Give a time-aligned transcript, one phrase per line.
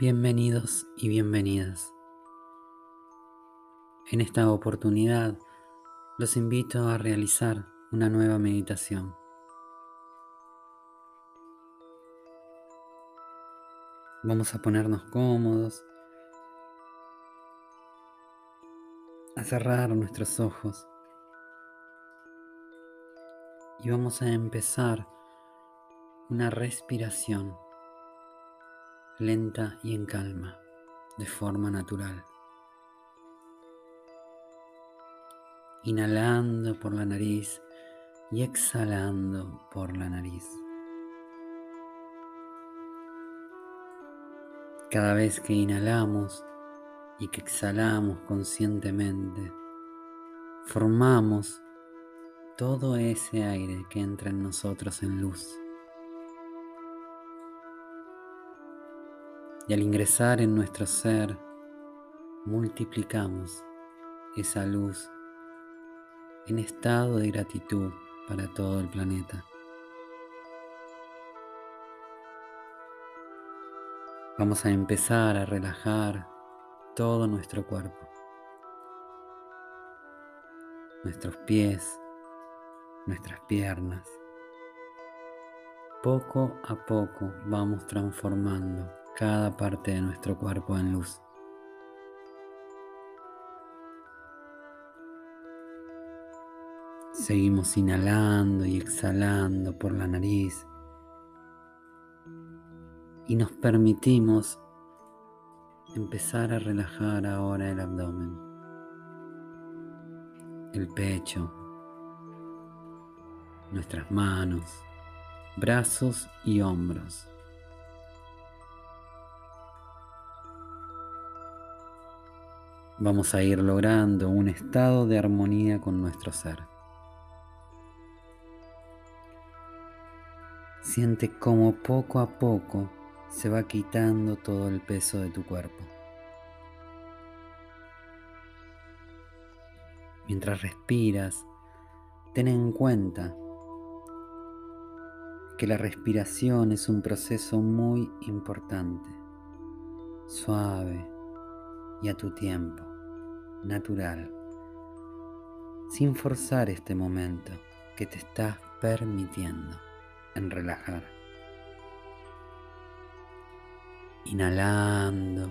[0.00, 1.92] Bienvenidos y bienvenidas.
[4.12, 5.36] En esta oportunidad
[6.18, 9.16] los invito a realizar una nueva meditación.
[14.22, 15.84] Vamos a ponernos cómodos,
[19.34, 20.86] a cerrar nuestros ojos
[23.80, 25.08] y vamos a empezar
[26.30, 27.56] una respiración
[29.20, 30.60] lenta y en calma,
[31.16, 32.24] de forma natural.
[35.82, 37.60] Inhalando por la nariz
[38.30, 40.44] y exhalando por la nariz.
[44.88, 46.44] Cada vez que inhalamos
[47.18, 49.52] y que exhalamos conscientemente,
[50.66, 51.60] formamos
[52.56, 55.58] todo ese aire que entra en nosotros en luz.
[59.68, 61.38] Y al ingresar en nuestro ser,
[62.46, 63.62] multiplicamos
[64.34, 65.10] esa luz
[66.46, 67.92] en estado de gratitud
[68.26, 69.44] para todo el planeta.
[74.38, 76.26] Vamos a empezar a relajar
[76.96, 78.08] todo nuestro cuerpo,
[81.04, 82.00] nuestros pies,
[83.06, 84.08] nuestras piernas.
[86.02, 91.20] Poco a poco vamos transformando cada parte de nuestro cuerpo en luz.
[97.14, 100.64] Seguimos inhalando y exhalando por la nariz
[103.26, 104.60] y nos permitimos
[105.96, 108.38] empezar a relajar ahora el abdomen,
[110.74, 111.52] el pecho,
[113.72, 114.62] nuestras manos,
[115.56, 117.28] brazos y hombros.
[123.00, 126.58] Vamos a ir logrando un estado de armonía con nuestro ser.
[130.82, 132.90] Siente cómo poco a poco
[133.28, 135.84] se va quitando todo el peso de tu cuerpo.
[140.26, 141.46] Mientras respiras,
[142.34, 143.34] ten en cuenta
[145.56, 149.08] que la respiración es un proceso muy importante,
[150.26, 151.06] suave
[152.02, 152.87] y a tu tiempo
[153.64, 154.30] natural,
[155.90, 157.52] sin forzar este momento
[157.96, 159.76] que te estás permitiendo
[160.34, 161.02] en relajar.
[164.24, 165.50] Inhalando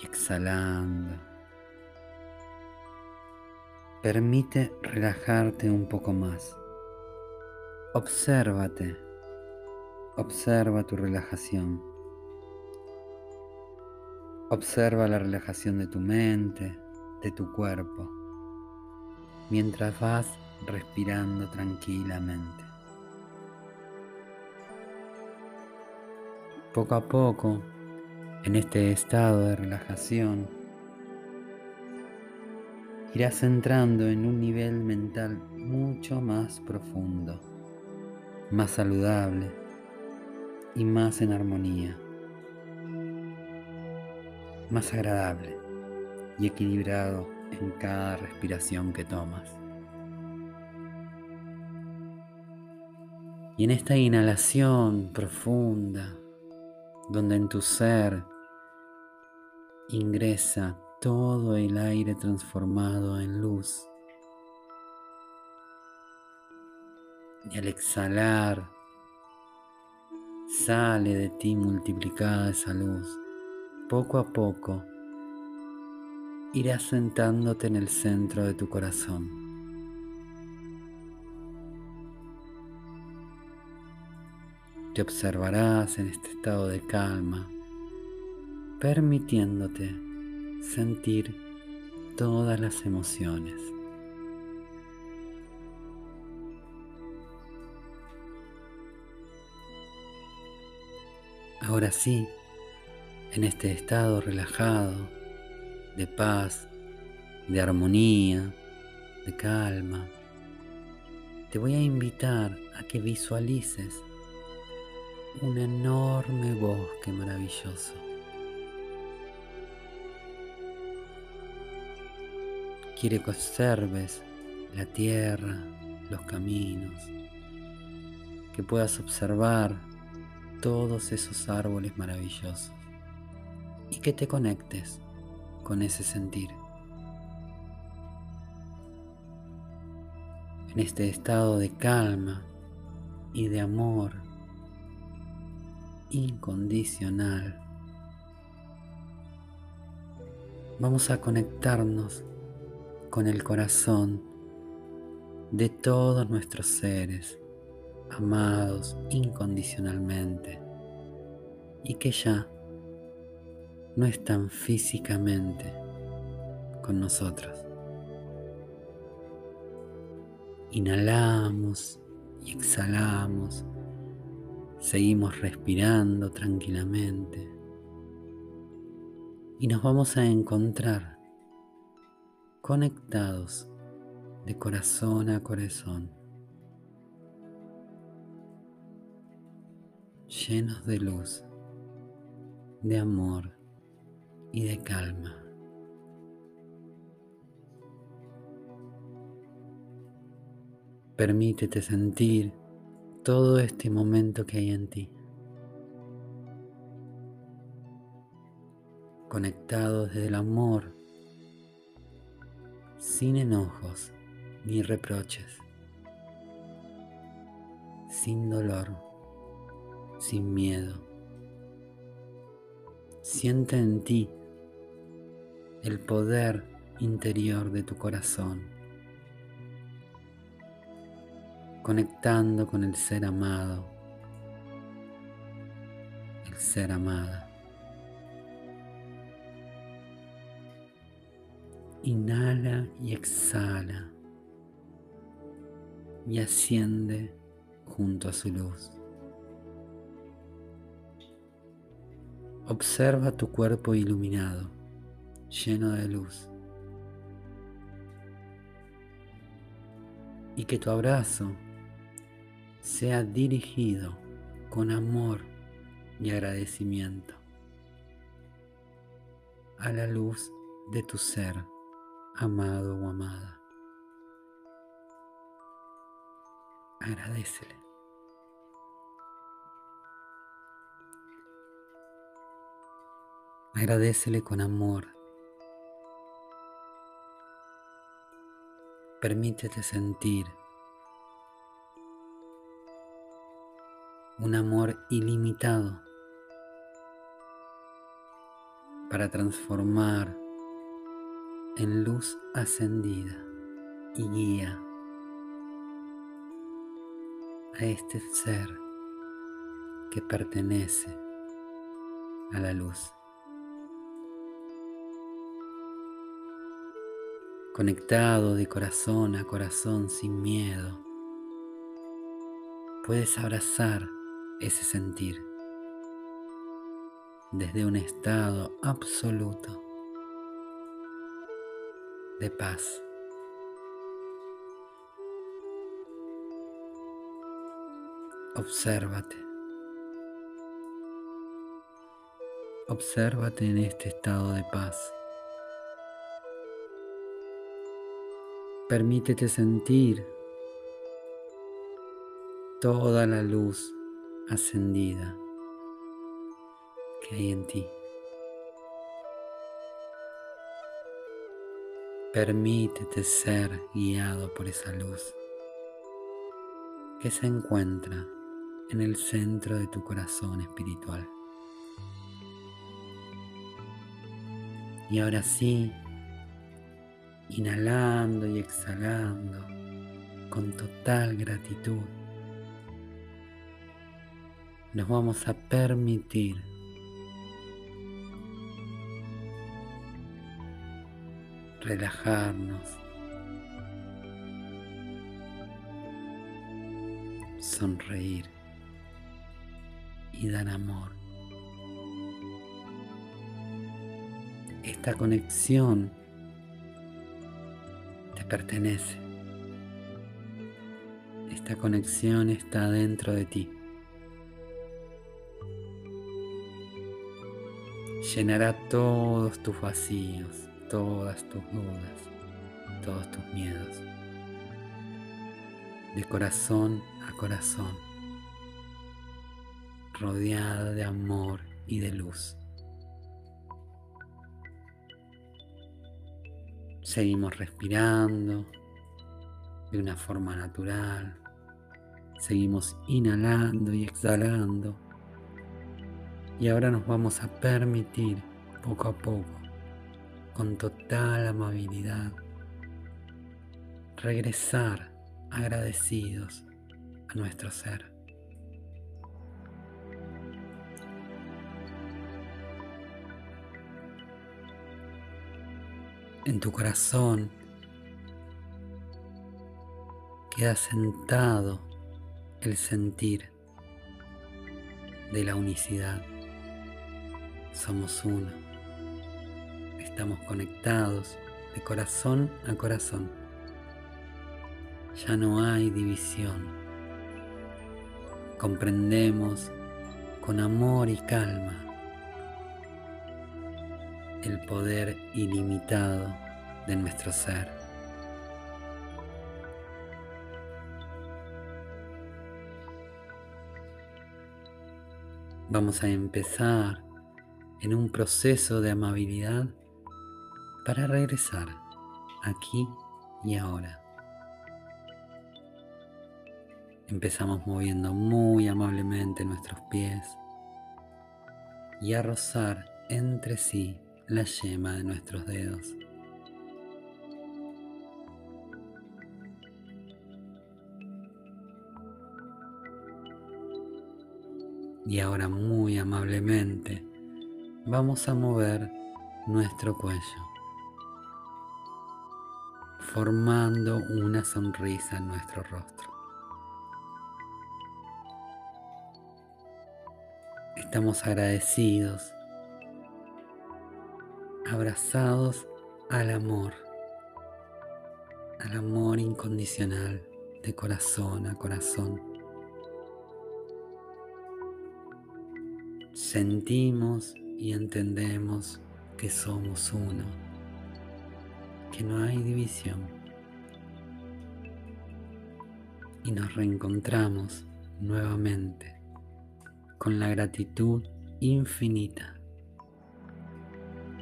[0.00, 1.14] y exhalando.
[4.02, 6.56] Permite relajarte un poco más.
[7.94, 8.96] Obsérvate.
[10.16, 11.80] Observa tu relajación.
[14.50, 16.81] Observa la relajación de tu mente,
[17.22, 18.10] de tu cuerpo,
[19.50, 20.26] mientras vas
[20.66, 22.64] respirando tranquilamente.
[26.74, 27.62] Poco a poco,
[28.44, 30.48] en este estado de relajación,
[33.14, 37.40] irás entrando en un nivel mental mucho más profundo,
[38.50, 39.50] más saludable
[40.74, 41.98] y más en armonía
[44.72, 45.61] más agradable
[46.38, 49.48] y equilibrado en cada respiración que tomas.
[53.56, 56.16] Y en esta inhalación profunda,
[57.10, 58.24] donde en tu ser
[59.90, 63.86] ingresa todo el aire transformado en luz,
[67.50, 68.70] y al exhalar
[70.64, 73.18] sale de ti multiplicada esa luz
[73.88, 74.84] poco a poco
[76.54, 79.30] irás sentándote en el centro de tu corazón.
[84.94, 87.48] Te observarás en este estado de calma,
[88.80, 89.94] permitiéndote
[90.62, 91.34] sentir
[92.18, 93.58] todas las emociones.
[101.62, 102.28] Ahora sí,
[103.32, 105.21] en este estado relajado,
[105.96, 106.66] de paz,
[107.48, 108.54] de armonía,
[109.26, 110.06] de calma,
[111.50, 113.94] te voy a invitar a que visualices
[115.42, 117.92] un enorme bosque maravilloso.
[122.98, 124.22] Quiere que observes
[124.74, 125.62] la tierra,
[126.08, 127.02] los caminos,
[128.54, 129.74] que puedas observar
[130.62, 132.72] todos esos árboles maravillosos
[133.90, 135.00] y que te conectes
[135.72, 136.50] con ese sentir.
[140.70, 142.42] En este estado de calma
[143.32, 144.12] y de amor
[146.10, 147.58] incondicional,
[150.78, 152.22] vamos a conectarnos
[153.08, 154.22] con el corazón
[155.52, 157.38] de todos nuestros seres
[158.10, 160.60] amados incondicionalmente
[161.82, 162.46] y que ya
[163.96, 165.72] no están físicamente
[166.82, 167.64] con nosotros.
[170.70, 172.00] Inhalamos
[172.44, 173.66] y exhalamos,
[174.78, 177.50] seguimos respirando tranquilamente.
[179.58, 181.18] Y nos vamos a encontrar
[182.62, 183.68] conectados
[184.46, 186.10] de corazón a corazón,
[190.26, 191.44] llenos de luz,
[192.80, 193.61] de amor
[194.52, 195.42] y de calma.
[201.16, 202.52] Permítete sentir
[203.22, 205.10] todo este momento que hay en ti.
[209.28, 210.94] Conectado desde el amor,
[212.98, 214.12] sin enojos
[214.64, 215.58] ni reproches,
[218.10, 218.96] sin dolor,
[220.18, 220.94] sin miedo.
[223.22, 224.28] Siente en ti
[225.82, 226.64] el poder
[227.00, 228.62] interior de tu corazón,
[231.82, 233.88] conectando con el ser amado,
[236.46, 237.48] el ser amada.
[242.04, 244.08] Inhala y exhala
[246.28, 247.34] y asciende
[247.86, 248.90] junto a su luz.
[252.68, 254.81] Observa tu cuerpo iluminado
[255.52, 256.48] lleno de luz.
[260.56, 261.52] Y que tu abrazo
[262.80, 264.18] sea dirigido
[264.70, 265.40] con amor
[266.20, 267.34] y agradecimiento
[269.78, 270.50] a la luz
[270.92, 271.54] de tu ser,
[272.36, 273.60] amado o amada.
[277.00, 277.76] Agradecele.
[283.74, 285.21] Agradecele con amor
[289.22, 290.46] Permítete sentir
[294.40, 296.02] un amor ilimitado
[299.08, 300.36] para transformar
[301.76, 303.40] en luz ascendida
[304.16, 304.82] y guía
[307.78, 308.76] a este ser
[310.10, 311.16] que pertenece
[312.52, 313.14] a la luz.
[317.72, 320.98] Conectado de corazón a corazón sin miedo,
[323.06, 324.06] puedes abrazar
[324.60, 325.42] ese sentir
[327.50, 329.82] desde un estado absoluto
[332.40, 333.02] de paz.
[338.54, 339.36] Obsérvate.
[342.88, 345.14] Obsérvate en este estado de paz.
[348.92, 350.22] Permítete sentir
[352.78, 353.90] toda la luz
[354.50, 355.34] ascendida
[357.22, 357.86] que hay en ti.
[362.34, 365.34] Permítete ser guiado por esa luz
[367.18, 368.26] que se encuentra
[368.90, 371.26] en el centro de tu corazón espiritual.
[375.10, 375.90] Y ahora sí,
[377.56, 379.66] inhalando y exhalando
[380.48, 382.02] con total gratitud,
[384.94, 386.56] nos vamos a permitir
[391.80, 392.98] relajarnos,
[397.60, 398.46] sonreír
[400.32, 401.12] y dar amor.
[404.82, 406.21] Esta conexión
[408.52, 409.16] pertenece.
[411.50, 413.70] Esta conexión está dentro de ti.
[418.34, 422.18] Llenará todos tus vacíos, todas tus dudas,
[423.02, 423.96] todos tus miedos.
[426.14, 427.96] De corazón a corazón,
[430.20, 432.58] rodeada de amor y de luz.
[437.12, 438.64] Seguimos respirando
[439.90, 441.36] de una forma natural.
[442.38, 444.96] Seguimos inhalando y exhalando.
[446.58, 448.42] Y ahora nos vamos a permitir
[448.82, 449.44] poco a poco,
[450.54, 452.32] con total amabilidad,
[454.16, 455.12] regresar
[455.50, 456.64] agradecidos
[457.28, 458.11] a nuestro ser.
[466.44, 467.50] En tu corazón
[470.56, 471.80] queda sentado
[472.60, 473.48] el sentir
[475.32, 476.20] de la unicidad.
[477.72, 478.50] Somos uno.
[480.00, 481.38] Estamos conectados
[481.76, 483.30] de corazón a corazón.
[485.24, 486.66] Ya no hay división.
[488.58, 489.70] Comprendemos
[490.40, 491.91] con amor y calma
[494.44, 496.34] el poder ilimitado
[496.86, 497.70] de nuestro ser.
[505.70, 507.02] Vamos a empezar
[507.80, 509.66] en un proceso de amabilidad
[510.84, 511.68] para regresar
[512.42, 512.86] aquí
[513.44, 514.00] y ahora.
[517.08, 520.36] Empezamos moviendo muy amablemente nuestros pies
[522.00, 523.98] y a rozar entre sí
[524.32, 525.94] la yema de nuestros dedos.
[535.04, 537.04] Y ahora muy amablemente
[537.84, 538.90] vamos a mover
[539.46, 540.20] nuestro cuello,
[543.00, 546.10] formando una sonrisa en nuestro rostro.
[550.76, 552.32] Estamos agradecidos,
[554.72, 555.66] abrazados
[556.10, 556.72] al amor,
[558.58, 560.22] al amor incondicional
[560.62, 562.32] de corazón a corazón.
[566.14, 568.80] sentimos y entendemos
[569.18, 570.24] que somos uno,
[571.90, 573.00] que no hay división.
[576.24, 577.66] Y nos reencontramos
[578.00, 578.96] nuevamente
[579.98, 581.04] con la gratitud
[581.40, 582.41] infinita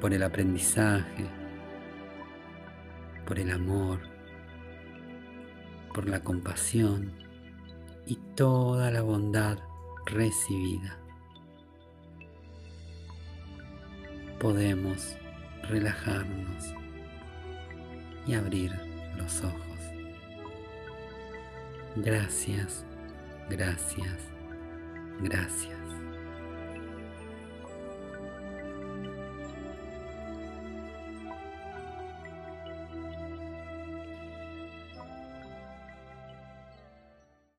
[0.00, 1.26] por el aprendizaje,
[3.26, 4.00] por el amor,
[5.94, 7.12] por la compasión
[8.06, 9.58] y toda la bondad
[10.06, 10.98] recibida.
[14.38, 15.16] podemos
[15.68, 16.74] relajarnos
[18.26, 18.72] y abrir
[19.16, 19.54] los ojos.
[21.96, 22.84] Gracias,
[23.50, 24.16] gracias,
[25.20, 25.77] gracias.